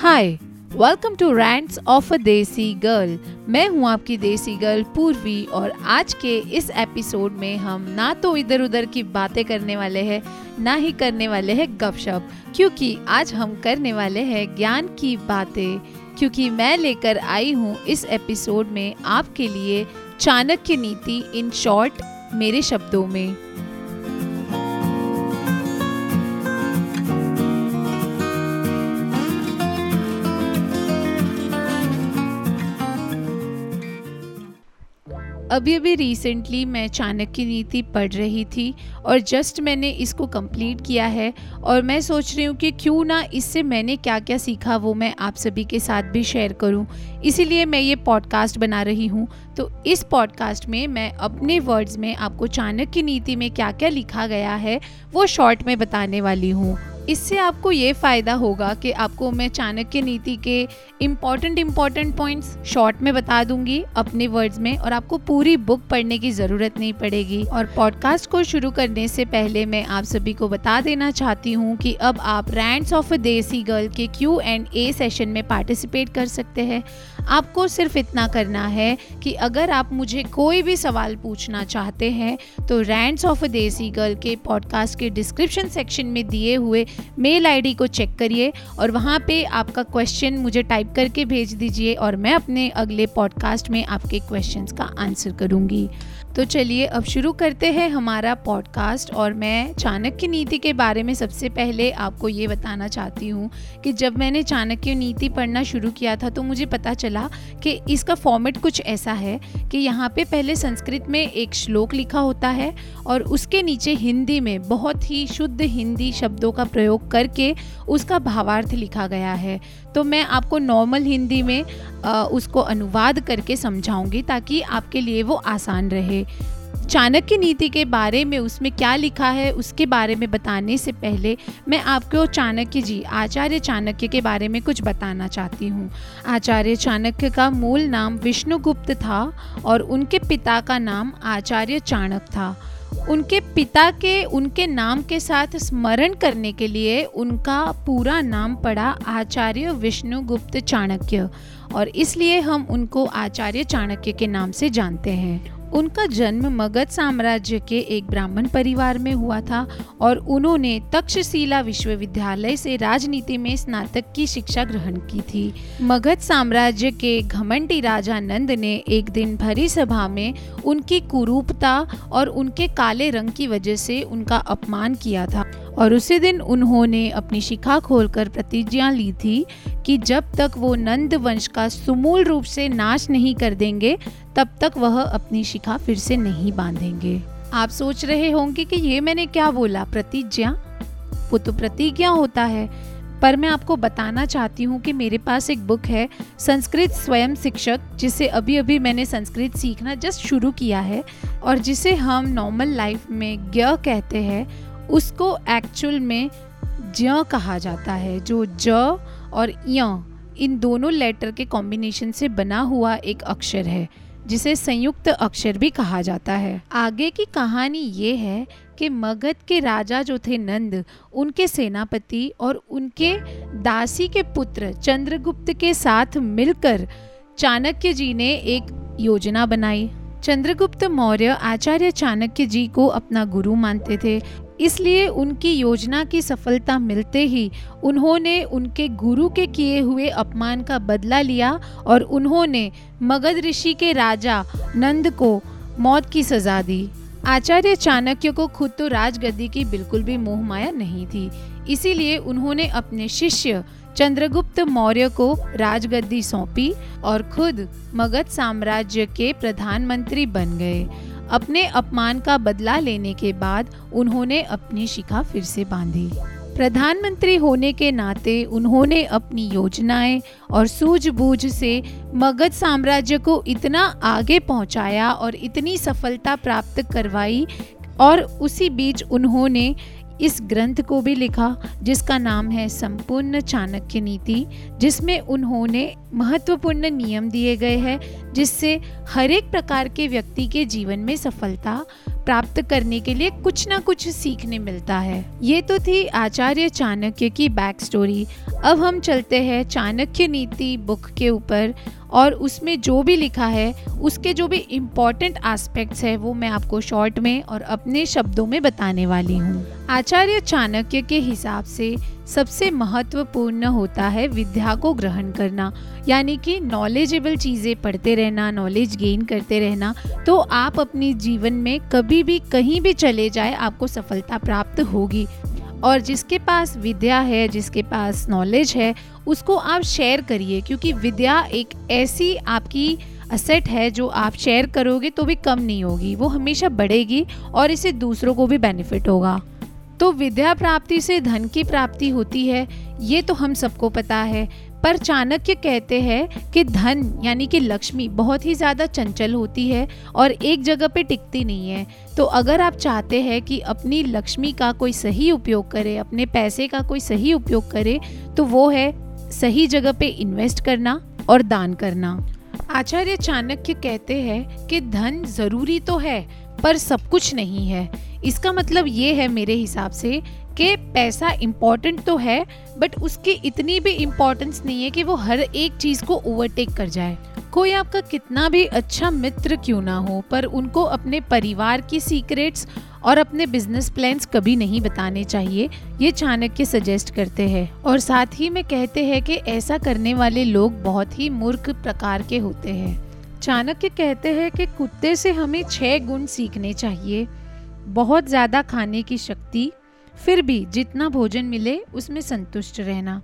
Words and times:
Hi 0.00 0.28
welcome 0.72 1.14
to 1.14 1.32
rants 1.32 1.78
of 1.88 2.14
a 2.14 2.16
desi 2.16 2.74
girl 2.74 3.18
मैं 3.48 3.68
हूँ 3.68 3.88
आपकी 3.88 4.16
देसी 4.16 4.56
गर्ल 4.56 4.82
पूर्वी 4.82 5.44
और 5.44 5.72
आज 5.84 6.14
के 6.14 6.38
इस 6.38 6.70
एपिसोड 6.70 7.32
में 7.32 7.56
हम 7.56 7.82
ना 7.90 8.14
तो 8.14 8.36
इधर 8.36 8.62
उधर 8.62 8.86
की 8.86 9.02
बातें 9.02 9.44
करने 9.44 9.76
वाले 9.76 10.00
हैं, 10.00 10.22
ना 10.58 10.74
ही 10.74 10.92
करने 10.92 11.28
वाले 11.28 11.52
हैं 11.52 11.68
गपशप, 11.80 12.30
क्योंकि 12.56 12.98
आज 13.08 13.34
हम 13.34 13.60
करने 13.64 13.92
वाले 13.92 14.20
हैं 14.20 14.56
ज्ञान 14.56 14.86
की 14.86 15.16
बातें। 15.16 15.78
क्योंकि 16.18 16.50
मैं 16.50 16.76
लेकर 16.78 17.18
आई 17.18 17.52
हूँ 17.52 17.76
इस 17.84 18.04
एपिसोड 18.04 18.66
में 18.66 18.94
आपके 19.04 19.48
लिए 19.48 19.86
चाणक्य 20.20 20.76
नीति 20.76 21.24
इन 21.34 21.50
शॉर्ट 21.50 22.02
मेरे 22.34 22.62
शब्दों 22.62 23.06
में। 23.06 23.36
अभी 35.50 35.74
अभी 35.74 35.94
रिसेंटली 35.94 36.64
मैं 36.64 36.86
चाणक्य 36.88 37.44
नीति 37.44 37.80
पढ़ 37.84 38.12
रही 38.12 38.44
थी 38.44 38.74
और 39.04 39.20
जस्ट 39.20 39.60
मैंने 39.60 39.90
इसको 39.90 40.26
कंप्लीट 40.26 40.80
किया 40.80 41.06
है 41.06 41.32
और 41.62 41.82
मैं 41.82 42.00
सोच 42.00 42.34
रही 42.36 42.44
हूँ 42.44 42.56
कि 42.56 42.70
क्यों 42.72 43.04
ना 43.04 43.22
इससे 43.32 43.62
मैंने 43.62 43.96
क्या 43.96 44.18
क्या 44.18 44.38
सीखा 44.38 44.76
वो 44.76 44.94
मैं 44.94 45.14
आप 45.18 45.36
सभी 45.36 45.64
के 45.64 45.80
साथ 45.80 46.02
भी 46.02 46.22
शेयर 46.24 46.52
करूँ। 46.52 46.86
इसीलिए 47.24 47.64
मैं 47.64 47.80
ये 47.80 47.96
पॉडकास्ट 47.96 48.58
बना 48.58 48.82
रही 48.82 49.06
हूँ। 49.06 49.26
तो 49.56 49.70
इस 49.86 50.02
पॉडकास्ट 50.02 50.68
में 50.68 50.86
मैं 50.86 51.10
अपने 51.12 51.58
वर्ड्स 51.60 51.98
में 51.98 52.14
आपको 52.14 52.46
चाणक्य 52.46 53.02
नीति 53.02 53.36
में 53.36 53.50
क्या 53.50 53.72
क्या 53.72 53.88
लिखा 53.88 54.26
गया 54.26 54.54
है 54.54 54.80
वो 55.12 55.26
शॉर्ट 55.26 55.62
में 55.66 55.78
बताने 55.78 56.20
वाली 56.20 56.50
हूँ। 56.50 56.76
इससे 57.08 57.38
आपको 57.38 57.72
ये 57.72 57.92
फ़ायदा 57.92 58.32
होगा 58.32 58.74
कि 58.74 58.90
आपको 58.90 59.30
मैं 59.30 59.48
चाणक्य 59.48 60.02
नीति 60.02 60.36
के 60.36 60.68
इंपॉर्टेंट 61.02 61.58
इंपॉर्टेंट 61.58 62.16
पॉइंट्स 62.16 62.56
शॉर्ट 62.66 63.02
में 63.02 63.12
बता 63.14 63.44
दूँगी 63.44 63.84
अपने 63.96 64.26
वर्ड्स 64.26 64.58
में 64.58 64.76
और 64.78 64.92
आपको 64.92 65.18
पूरी 65.18 65.56
बुक 65.56 65.80
पढ़ने 65.80 66.18
की 66.18 66.30
ज़रूरत 66.30 66.78
नहीं 66.78 66.92
पड़ेगी। 66.92 67.42
और 67.42 67.64
पॉडकास्ट 67.76 68.30
को 68.30 68.42
शुरू 68.42 68.70
करने 68.70 69.08
से 69.08 69.24
पहले 69.24 69.66
मैं 69.66 69.84
आप 69.84 70.04
सभी 70.04 70.32
को 70.32 70.48
बता 70.48 70.80
देना 70.80 71.10
चाहती 71.10 71.52
हूँ 71.52 71.76
कि 71.76 71.94
अब 71.94 72.18
आप 72.20 72.50
रैंड्स 72.50 72.92
ऑफ़ 72.92 73.14
अ 73.14 73.16
देसी 73.16 73.62
गर्ल 73.62 73.88
के 73.88 74.06
क्यू 74.06 74.40
एंड 74.40 74.66
ए 74.74 74.92
सेशन 74.92 75.28
में 75.28 75.46
पार्टिसिपेट 75.48 76.08
कर 76.08 76.26
सकते 76.26 76.62
हैं। 76.62 76.82
आपको 77.28 77.68
सिर्फ़ 77.68 77.98
इतना 77.98 78.26
करना 78.28 78.66
है 78.66 78.98
कि 79.22 79.32
अगर 79.32 79.70
आप 79.70 79.92
मुझे 79.92 80.22
कोई 80.22 80.62
भी 80.62 80.76
सवाल 80.76 81.16
पूछना 81.16 81.64
चाहते 81.64 82.10
हैं 82.10 82.38
तो 82.68 82.80
रैंड्स 82.80 83.24
ऑफ़ 83.24 83.44
देसी 83.46 83.90
गर्ल 83.90 84.14
के 84.14 84.36
पॉडकास्ट 84.36 84.98
के 84.98 85.10
डिस्क्रिप्शन 85.10 85.68
सेक्शन 85.68 86.06
में 86.06 86.28
दिए 86.28 86.54
हुए 86.56 86.86
मेल 87.18 87.46
आईडी 87.46 87.74
को 87.74 87.86
चेक 87.86 88.14
करिए 88.18 88.52
और 88.78 88.90
वहाँ 88.90 89.18
पे 89.26 89.44
आपका 89.44 89.82
क्वेश्चन 89.82 90.34
मुझे 90.34 90.62
टाइप 90.62 90.92
करके 90.96 91.24
भेज 91.24 91.52
दीजिए 91.54 91.94
और 91.94 92.16
मैं 92.16 92.34
अपने 92.34 92.68
अगले 92.68 93.06
पॉडकास्ट 93.06 93.70
में 93.70 93.84
आपके 93.84 94.18
क्वेश्चंस 94.18 94.72
का 94.72 94.90
आंसर 94.98 95.32
करूँगी। 95.32 95.88
तो 96.36 96.44
चलिए 96.44 96.84
अब 96.86 97.04
शुरू 97.04 97.32
करते 97.32 97.66
हैं 97.72 97.88
हमारा 97.90 98.34
पॉडकास्ट 98.34 99.10
और 99.14 99.32
मैं 99.34 99.72
चाणक्य 99.74 100.26
नीति 100.26 100.58
के 100.58 100.72
बारे 100.72 101.02
में 101.02 101.14
सबसे 101.14 101.48
पहले 101.48 101.90
आपको 101.90 102.28
ये 102.28 102.46
बताना 102.46 102.88
चाहती 102.88 103.28
हूँ 103.28 103.50
कि 103.84 103.92
जब 103.92 104.18
मैंने 104.18 104.42
चाणक्य 104.42 104.94
नीति 104.94 105.28
पढ़ना 105.28 105.62
शुरू 105.62 105.90
किया 105.90 106.16
था 106.16 106.30
तो 106.30 106.42
मुझे 106.42 106.66
पता 106.66 106.94
चला 106.94 107.28
कि 107.62 107.80
इसका 107.90 108.14
फॉर्मेट 108.14 108.56
कुछ 108.56 108.82
ऐसा 108.86 109.12
है 109.12 109.40
कि 109.70 109.78
यहाँ 109.78 110.12
पे 110.16 110.24
पहले 110.24 110.56
संस्कृत 110.56 111.08
में 111.08 111.20
एक 111.32 111.54
श्लोक 111.54 111.94
लिखा 111.94 112.20
होता 112.20 112.48
है 112.48 112.74
और 113.06 113.22
उसके 113.22 113.62
नीचे 113.62 113.94
हिंदी 113.94 114.40
में 114.40 114.62
बहुत 114.62 115.10
ही 115.10 115.26
शुद्ध 115.26 115.60
हिंदी 115.60 116.12
शब्दों 116.12 116.52
का 116.52 116.64
प्रयोग 116.64 117.10
करके 117.10 117.54
उसका 117.88 118.18
भावार्थ 118.18 118.72
लिखा 118.74 119.06
गया 119.06 119.32
है। 119.34 119.60
तो 119.94 120.04
मैं 120.04 120.22
आपको 120.22 120.58
नॉर्मल 120.58 121.02
हिंदी 121.02 121.42
में 121.42 121.64
आ, 122.04 122.22
उसको 122.22 122.60
अनुवाद 122.60 123.20
करके 123.20 123.56
समझाऊँगी 123.56 124.22
ताकि 124.22 124.60
आपके 124.60 125.00
लिए 125.00 125.22
वो 125.22 125.34
आसान 125.34 125.90
रहे। 125.90 126.24
चाणक्य 126.88 127.36
नीति 127.36 127.68
के 127.68 127.84
बारे 127.84 128.24
में 128.24 128.38
उसमें 128.38 128.70
क्या 128.72 128.94
लिखा 128.96 129.28
है 129.28 129.50
उसके 129.52 129.86
बारे 129.86 130.14
में 130.14 130.30
बताने 130.30 130.78
से 130.78 130.92
पहले 130.92 131.36
मैं 131.68 131.80
आपको 131.82 132.24
चाणक्य 132.26 132.82
जी 132.82 133.02
आचार्य 133.02 133.58
चाणक्य 133.58 134.08
के 134.08 134.20
बारे 134.20 134.48
में 134.48 134.60
कुछ 134.62 134.82
बताना 134.82 135.28
चाहती 135.28 135.68
हूँ। 135.68 135.90
आचार्य 136.26 136.76
चाणक्य 136.76 137.30
का 137.30 137.48
मूल 137.50 137.82
नाम 137.82 138.16
विष्णुगुप्त 138.16 138.90
था 138.94 139.22
और 139.64 139.80
उनके 139.80 140.18
पिता 140.18 140.60
का 140.60 140.78
नाम 140.78 141.12
आचार्य 141.24 141.78
चाणक 141.78 142.22
था। 142.22 142.56
उनके 143.08 143.40
पिता 143.40 143.90
के, 143.90 144.24
उनके 144.24 144.66
नाम 144.66 145.02
के 145.02 145.20
साथ 145.20 145.46
स्मरण 145.56 146.14
करने 146.14 146.52
के 146.52 146.66
लिए 146.66 147.04
उनका 147.04 147.72
पूरा 147.86 148.20
नाम 148.20 148.56
पड़ा 148.56 148.98
आचार्य 149.06 149.70
विष्णुगुप्त 149.70 150.56
चाणक्य। 150.56 151.28
और 151.74 151.88
इसलिए 151.88 152.40
हम 152.40 152.66
उनको 152.70 153.04
आचार्य 153.04 153.64
चाणक्य 153.64 154.12
के 154.12 154.26
नाम 154.26 154.50
से 154.50 154.70
जानते 154.70 155.10
हैं। 155.10 155.59
उनका 155.74 156.06
जन्म 156.06 156.46
मगध 156.62 156.88
साम्राज्य 156.88 157.58
के 157.68 157.78
एक 157.78 158.06
ब्राह्मण 158.06 158.48
परिवार 158.48 158.98
में 158.98 159.12
हुआ 159.12 159.40
था 159.40 159.66
और 160.00 160.16
उन्होंने 160.16 160.80
तक्षशिला 160.92 161.60
विश्वविद्यालय 161.60 162.56
से 162.56 162.76
राजनीति 162.76 163.38
में 163.38 163.56
स्नातक 163.56 164.12
की 164.16 164.26
शिक्षा 164.26 164.64
ग्रहण 164.64 164.96
की 164.96 165.20
थी। 165.20 165.54
मगध 165.82 166.18
साम्राज्य 166.18 166.90
के 166.90 167.20
घमंडी 167.22 167.80
राजा 167.80 168.20
नंद 168.20 168.50
ने 168.50 168.74
एक 168.88 169.10
दिन 169.10 169.36
भरी 169.36 169.68
सभा 169.68 170.08
में 170.08 170.34
उनकी 170.64 171.00
कुरूपता 171.00 171.78
और 172.12 172.26
उनके 172.26 172.68
काले 172.68 173.10
रंग 173.10 173.30
की 173.30 173.46
वजह 173.46 173.76
से 173.76 174.02
उनका 174.02 174.36
अपमान 174.36 174.94
किया 174.94 175.26
था। 175.26 175.50
और 175.78 175.94
उसी 175.94 176.18
दिन 176.18 176.40
उन्होंने 176.40 177.10
अपनी 177.10 177.40
शिखा 177.40 177.78
खोलकर 177.78 178.28
प्रतिज्ञा 178.28 178.90
ली 178.90 179.12
थी 179.12 179.46
कि 179.86 179.98
जब 179.98 180.24
तक 180.36 180.52
वो 180.56 180.74
नंद 180.74 181.14
वंश 181.14 181.46
का 181.46 181.68
सुमूल 181.68 182.24
रूप 182.24 182.44
से 182.44 182.68
नाश 182.68 183.10
नहीं 183.10 183.34
कर 183.34 183.54
देंगे, 183.54 183.98
तब 184.36 184.48
तक 184.60 184.72
वह 184.78 185.02
अपनी 185.02 185.44
शिखा 185.44 185.76
फिर 185.76 185.98
से 185.98 186.16
नहीं 186.16 186.52
बांधेंगे। 186.52 187.22
आप 187.54 187.68
सोच 187.68 188.04
रहे 188.04 188.30
होंगे 188.30 188.64
कि 188.64 188.76
ये 188.76 189.00
मैंने 189.00 189.26
क्या 189.26 189.50
बोला, 189.50 189.84
प्रतिज्ञा? 189.84 190.50
वो 191.30 191.38
तो 191.38 191.52
प्रतिज्ञा 191.52 192.08
होता 192.08 192.44
है। 192.44 192.90
पर 193.22 193.36
मैं 193.36 193.48
आपको 193.48 193.76
बताना 193.76 194.24
चाहती 194.26 194.62
हूँ 194.62 194.80
कि 194.80 194.92
मेरे 194.92 195.18
पास 195.18 195.50
एक 195.50 195.66
बुक 195.66 195.86
है, 195.86 196.08
संस्कृत 196.38 196.90
स्वयं 196.90 197.34
शिक्षक, 197.34 197.80
जिसे 197.96 198.26
अभी 198.26 198.56
अभी 198.56 198.78
मैंने 198.78 199.04
संस्कृत 199.06 199.56
सीखना 199.56 199.94
जस्ट 199.94 200.20
शुरू 200.20 200.52
किया 200.52 200.80
है 200.80 201.04
और 201.42 201.58
जिसे 201.58 201.94
हम 201.94 202.26
नॉर्मल 202.26 202.68
लाइफ 202.68 203.10
में 203.10 203.50
ज्ञ 203.50 203.64
कहते 203.64 204.18
हैं। 204.18 204.69
उसको 204.90 205.36
एक्चुअल 205.48 206.00
में 206.00 206.30
ज 206.96 207.24
कहा 207.30 207.58
जाता 207.58 207.92
है, 207.92 208.20
जो 208.20 208.44
ज 208.46 208.68
और 209.32 209.52
य, 209.68 210.04
इन 210.38 210.58
दोनों 210.58 210.92
लेटर 210.92 211.30
के 211.30 211.44
कॉम्बिनेशन 211.44 212.12
से 212.12 212.28
बना 212.28 212.60
हुआ 212.60 212.94
एक 212.94 213.22
अक्षर 213.22 213.66
है, 213.66 213.88
जिसे 214.26 214.56
संयुक्त 214.56 215.08
अक्षर 215.08 215.58
भी 215.58 215.70
कहा 215.70 216.02
जाता 216.02 216.32
है। 216.32 216.62
आगे 216.72 217.10
की 217.10 217.24
कहानी 217.24 217.78
ये 217.78 218.14
है 218.16 218.46
कि 218.78 218.88
मगध 218.88 219.36
के 219.48 219.60
राजा 219.60 220.02
जो 220.02 220.18
थे 220.18 220.38
नंद, 220.38 220.84
उनके 221.12 221.46
सेनापति 221.46 222.32
और 222.40 222.62
उनके 222.70 223.14
दासी 223.62 224.08
के 224.08 224.22
पुत्र 224.22 224.72
चंद्रगुप्त 224.72 225.52
के 225.52 225.74
साथ 225.74 226.16
मिलकर 226.16 226.86
चाणक्य 227.38 227.92
जी 227.92 228.12
ने 228.14 228.30
एक 228.32 228.96
योजना 229.00 229.46
बनाई। 229.46 229.90
चंद्रगुप्त 230.22 230.84
मौर्य 230.84 231.36
आचार्य 231.42 231.90
चाणक्य 231.90 232.46
जी 232.46 232.66
को 232.66 232.86
अपना 232.86 233.24
गुरु 233.24 233.54
मानते 233.54 233.98
थे। 234.04 234.20
इसलिए 234.60 235.06
उनकी 235.08 235.52
योजना 235.52 236.02
की 236.04 236.20
सफलता 236.22 236.78
मिलते 236.78 237.24
ही 237.26 237.50
उन्होंने 237.82 238.42
उनके 238.44 238.88
गुरु 238.88 239.28
के 239.28 239.46
किए 239.46 239.80
हुए 239.80 240.08
अपमान 240.08 240.62
का 240.62 240.78
बदला 240.78 241.20
लिया 241.20 241.58
और 241.86 242.02
उन्होंने 242.02 242.70
मगध 243.02 243.40
ऋषि 243.44 243.74
के 243.74 243.92
राजा 243.92 244.42
नंद 244.76 245.10
को 245.12 245.40
मौत 245.78 246.10
की 246.10 246.22
सजा 246.22 246.60
दी। 246.62 246.88
आचार्य 247.26 247.74
चाणक्य 247.76 248.30
को 248.30 248.46
खुद 248.46 248.70
तो 248.70 248.86
राजगद्दी 248.88 249.48
की 249.48 249.64
बिल्कुल 249.64 250.02
भी 250.02 250.16
मोह 250.16 250.40
माया 250.40 250.70
नहीं 250.70 251.06
थी। 251.06 251.30
इसीलिए 251.68 252.16
उन्होंने 252.18 252.66
अपने 252.66 253.08
शिष्य 253.08 253.64
चंद्रगुप्त 253.96 254.60
मौर्य 254.60 255.08
को 255.08 255.32
राजगद्दी 255.56 256.22
सौंपी 256.22 256.72
और 257.04 257.22
खुद 257.22 257.68
मगध 257.94 258.26
साम्राज्य 258.26 259.06
के 259.06 259.32
प्रधानमंत्री 259.32 260.26
बन 260.26 260.56
गए। 260.58 260.86
अपने 261.30 261.64
अपमान 261.66 262.20
का 262.20 262.36
बदला 262.38 262.78
लेने 262.78 263.14
के 263.14 263.32
बाद 263.32 263.74
उन्होंने 263.92 264.42
अपनी 264.42 264.86
शिखा 264.86 265.22
फिर 265.22 265.44
से 265.44 265.64
बांधी। 265.64 266.10
प्रधानमंत्री 266.56 267.36
होने 267.36 267.72
के 267.72 267.90
नाते 267.92 268.44
उन्होंने 268.44 269.02
अपनी 269.04 269.48
योजनाएँ 269.48 270.20
और 270.50 270.66
सूझबूझ 270.66 271.46
से 271.46 271.82
मगध 272.14 272.52
साम्राज्य 272.52 273.18
को 273.18 273.42
इतना 273.46 273.82
आगे 274.04 274.38
पहुँचाया 274.38 275.10
और 275.12 275.34
इतनी 275.34 275.76
सफलता 275.78 276.36
प्राप्त 276.36 276.82
करवाई 276.92 277.46
और 278.00 278.20
उसी 278.20 278.70
बीच 278.70 279.02
उन्होंने 279.02 279.74
इस 280.20 280.38
ग्रंथ 280.42 280.82
को 280.82 281.00
भी 281.02 281.14
लिखा, 281.14 281.56
जिसका 281.82 282.18
नाम 282.18 282.50
है 282.50 282.68
संपूर्ण 282.68 283.40
चाणक्य 283.40 284.00
नीति, 284.00 284.44
जिसमें 284.78 285.18
उन्होंने 285.20 285.94
महत्वपूर्ण 286.14 286.90
नियम 286.90 287.30
दिए 287.30 287.56
गए 287.56 287.76
हैं, 287.76 287.98
जिससे 288.32 288.80
हर 289.08 289.30
एक 289.30 289.50
प्रकार 289.50 289.88
के 289.88 290.08
व्यक्ति 290.08 290.46
के 290.46 290.64
जीवन 290.64 290.98
में 290.98 291.16
सफलता 291.16 291.84
प्राप्त 292.10 292.60
करने 292.62 293.00
के 293.00 293.14
लिए 293.14 293.30
कुछ 293.30 293.68
ना 293.68 293.78
कुछ 293.78 294.08
सीखने 294.08 294.58
मिलता 294.58 294.98
है। 294.98 295.24
ये 295.42 295.62
तो 295.62 295.78
थी 295.78 296.06
आचार्य 296.06 296.68
चाणक्य 296.68 297.30
की 297.30 297.48
बैक 297.48 297.80
स्टोरी 297.80 298.26
अब 298.64 298.80
हम 298.80 299.00
चलते 299.00 299.42
हैं 299.42 299.62
चाणक्य 299.68 300.26
नीति 300.28 300.76
बुक 300.76 301.10
के 301.18 301.30
ऊपर। 301.30 301.74
और 302.12 302.32
उसमें 302.34 302.80
जो 302.80 303.02
भी 303.02 303.16
लिखा 303.16 303.46
है, 303.46 303.72
उसके 304.00 304.32
जो 304.34 304.46
भी 304.48 304.56
इंपॉर्टेंट 304.56 305.38
एस्पेक्ट्स 305.46 306.04
है, 306.04 306.16
वो 306.16 306.32
मैं 306.34 306.48
आपको 306.50 306.80
शॉर्ट 306.82 307.18
में 307.18 307.42
और 307.42 307.62
अपने 307.62 308.06
शब्दों 308.06 308.46
में 308.46 308.60
बताने 308.62 309.06
वाली 309.06 309.36
हूँ। 309.36 309.66
आचार्य 309.90 310.40
चाणक्य 310.40 311.02
के 311.02 311.18
हिसाब 311.20 311.64
से 311.66 311.94
सबसे 312.28 312.70
महत्वपूर्ण 312.70 313.64
होता 313.66 314.08
है 314.08 314.26
विद्या 314.28 314.74
को 314.74 314.92
ग्रहण 314.94 315.30
करना, 315.32 315.72
यानी 316.08 316.36
कि 316.36 316.58
नॉलेजेबल 316.60 317.36
चीज़ें 317.36 317.74
पढ़ते 317.76 318.14
रहना 318.14 318.50
नॉलेज 318.50 318.96
गेन 318.96 319.22
करते 319.22 319.58
रहना 319.60 319.94
तो 320.26 320.36
आप 320.36 320.78
अपनी 320.80 321.12
जीवन 321.16 321.52
में 321.54 321.78
कभी 321.92 322.22
भी 322.22 322.38
कहीं 322.52 322.80
भी 322.80 322.92
चले 322.94 323.28
जाए, 323.30 323.54
आपको 323.54 323.86
सफलता 323.86 324.38
प्राप्त 324.38 324.80
होगी। 324.82 325.26
और 325.84 326.00
जिसके 326.00 326.38
पास 326.38 326.76
विद्या 326.76 327.20
है, 327.20 327.46
जिसके 327.48 327.82
पास 327.82 328.26
नॉलेज 328.28 328.72
है, 328.76 328.94
उसको 329.26 329.56
आप 329.56 329.82
शेयर 329.82 330.20
करिए, 330.20 330.60
क्योंकि 330.60 330.92
विद्या 330.92 331.40
एक 331.42 331.68
ऐसी 331.90 332.34
आपकी 332.36 332.98
असेट 333.32 333.68
है 333.68 333.90
जो 333.90 334.06
आप 334.06 334.34
शेयर 334.34 334.66
करोगे 334.66 335.10
तो 335.10 335.22
भी 335.22 335.34
कम 335.34 335.60
नहीं 335.60 335.84
होगी, 335.84 336.14
वो 336.14 336.28
हमेशा 336.28 336.68
बढ़ेगी 336.68 337.24
और 337.54 337.70
इसे 337.70 337.92
दूसरों 337.92 338.34
को 338.34 338.46
भी 338.46 338.58
बेनिफिट 338.58 339.08
होगा। 339.08 339.40
तो 340.00 340.12
विद्या 340.12 340.54
प्राप्ति 340.54 341.00
से 341.00 341.20
धन 341.20 341.46
की 341.48 341.64
प्राप्ति 341.64 342.08
होती 342.08 342.46
है, 342.46 342.66
ये 343.00 343.22
तो 343.22 343.34
हम 343.34 343.54
सबको 343.54 343.88
पता 343.88 344.16
है। 344.16 344.48
पर 344.82 344.96
चाणक्य 344.96 345.54
कहते 345.56 346.00
हैं 346.00 346.50
कि 346.52 346.64
धन, 346.64 347.02
यानी 347.24 347.46
कि 347.46 347.60
लक्ष्मी, 347.60 348.08
बहुत 348.10 348.46
ही 348.46 348.54
ज़्यादा 348.54 348.86
चंचल 348.88 349.34
होती 349.34 349.68
है 349.68 349.86
और 350.14 350.30
एक 350.32 350.62
जगह 350.62 350.88
पे 350.88 351.02
टिकती 351.02 351.44
नहीं 351.44 351.70
है। 351.70 351.86
तो 352.16 352.24
अगर 352.24 352.60
आप 352.60 352.76
चाहते 352.76 353.20
हैं 353.22 353.40
कि 353.42 353.58
अपनी 353.60 354.02
लक्ष्मी 354.04 354.52
का 354.52 354.72
कोई 354.72 354.92
सही 354.92 355.30
उपयोग 355.30 355.70
करे, 355.70 355.96
अपने 355.98 356.26
पैसे 356.28 356.68
का 356.68 356.80
कोई 356.80 357.00
सही 357.00 357.32
उपयोग 357.32 357.70
करे 357.70 357.98
तो 358.36 358.44
वो 358.46 358.68
है 358.70 358.92
सही 359.30 359.66
जगह 359.68 359.92
पे 359.92 360.06
इन्वेस्ट 360.06 360.64
करना 360.64 361.00
और 361.28 361.42
दान 361.44 361.74
करना। 361.74 362.18
आचार्य 362.70 363.16
चाणक्य 363.16 363.74
कहते 363.74 364.20
हैं 364.22 364.66
कि 364.66 364.80
धन 364.80 365.22
ज़रूरी 365.26 365.78
तो 365.80 365.96
है 365.98 366.20
पर 366.62 366.76
सब 366.76 367.08
कुछ 367.10 367.34
नहीं 367.34 367.66
है। 367.68 367.88
इसका 368.24 368.52
मतलब 368.52 368.84
ये 368.88 369.14
है 369.14 369.28
मेरे 369.28 369.54
हिसाब 369.54 369.90
से 369.90 370.22
कि 370.56 370.74
पैसा 370.94 371.30
इंपॉर्टेंट 371.32 372.04
तो 372.04 372.16
है 372.16 372.44
बट 372.78 372.98
उसकी 373.02 373.30
इतनी 373.44 373.78
भी 373.80 373.90
इम्पोर्टेंस 373.90 374.62
नहीं 374.66 374.82
है 374.84 374.90
कि 374.90 375.02
वो 375.02 375.14
हर 375.14 375.40
एक 375.40 375.76
चीज़ 375.76 376.04
को 376.04 376.14
ओवरटेक 376.16 376.70
कर 376.70 376.88
जाए। 376.88 377.16
कोई 377.52 377.72
आपका 377.72 378.00
कितना 378.00 378.48
भी 378.48 378.64
अच्छा 378.64 379.10
मित्र 379.10 379.56
क्यों 379.56 379.80
ना 379.82 379.96
हो, 379.96 380.22
पर 380.30 380.44
उनको 380.44 380.82
अपने 380.82 381.20
परिवार 381.20 381.80
की 381.80 382.00
सीक्रेट्स 382.00 382.66
और 383.04 383.18
अपने 383.18 383.46
बिज़नेस 383.46 383.90
प्लान्स 383.90 384.26
कभी 384.26 384.56
नहीं 384.56 384.80
बताने 384.80 385.24
चाहिए, 385.24 385.68
ये 386.00 386.10
चाणक्य 386.12 386.64
सजेस्ट 386.64 387.14
करते 387.14 387.48
हैं। 387.48 387.70
और 387.82 387.98
साथ 387.98 388.26
ही 388.34 388.50
में 388.50 388.62
कहते 388.64 389.04
हैं 389.04 389.22
कि 389.22 389.34
ऐसा 389.34 389.78
करने 389.78 390.14
वाले 390.14 390.44
लोग 390.44 390.82
बहुत 390.82 391.18
ही 391.18 391.28
मूर्ख 391.30 391.70
प्रकार 391.72 392.22
के 392.22 392.38
होते 392.38 392.70
हैं। 392.70 393.09
चाणक्य 393.42 393.88
कहते 393.88 394.32
हैं 394.34 394.50
कि 394.50 394.66
कुत्ते 394.68 395.14
से 395.16 395.30
हमें 395.32 395.62
छह 395.64 395.98
गुण 395.98 396.24
सीखने 396.26 396.72
चाहिए। 396.74 397.26
बहुत 397.88 398.26
ज़्यादा 398.28 398.62
खाने 398.62 399.02
की 399.02 399.18
शक्ति, 399.18 399.70
फिर 400.14 400.42
भी 400.42 400.64
जितना 400.66 401.08
भोजन 401.08 401.44
मिले 401.44 401.78
उसमें 401.94 402.20
संतुष्ट 402.20 402.80
रहना, 402.80 403.20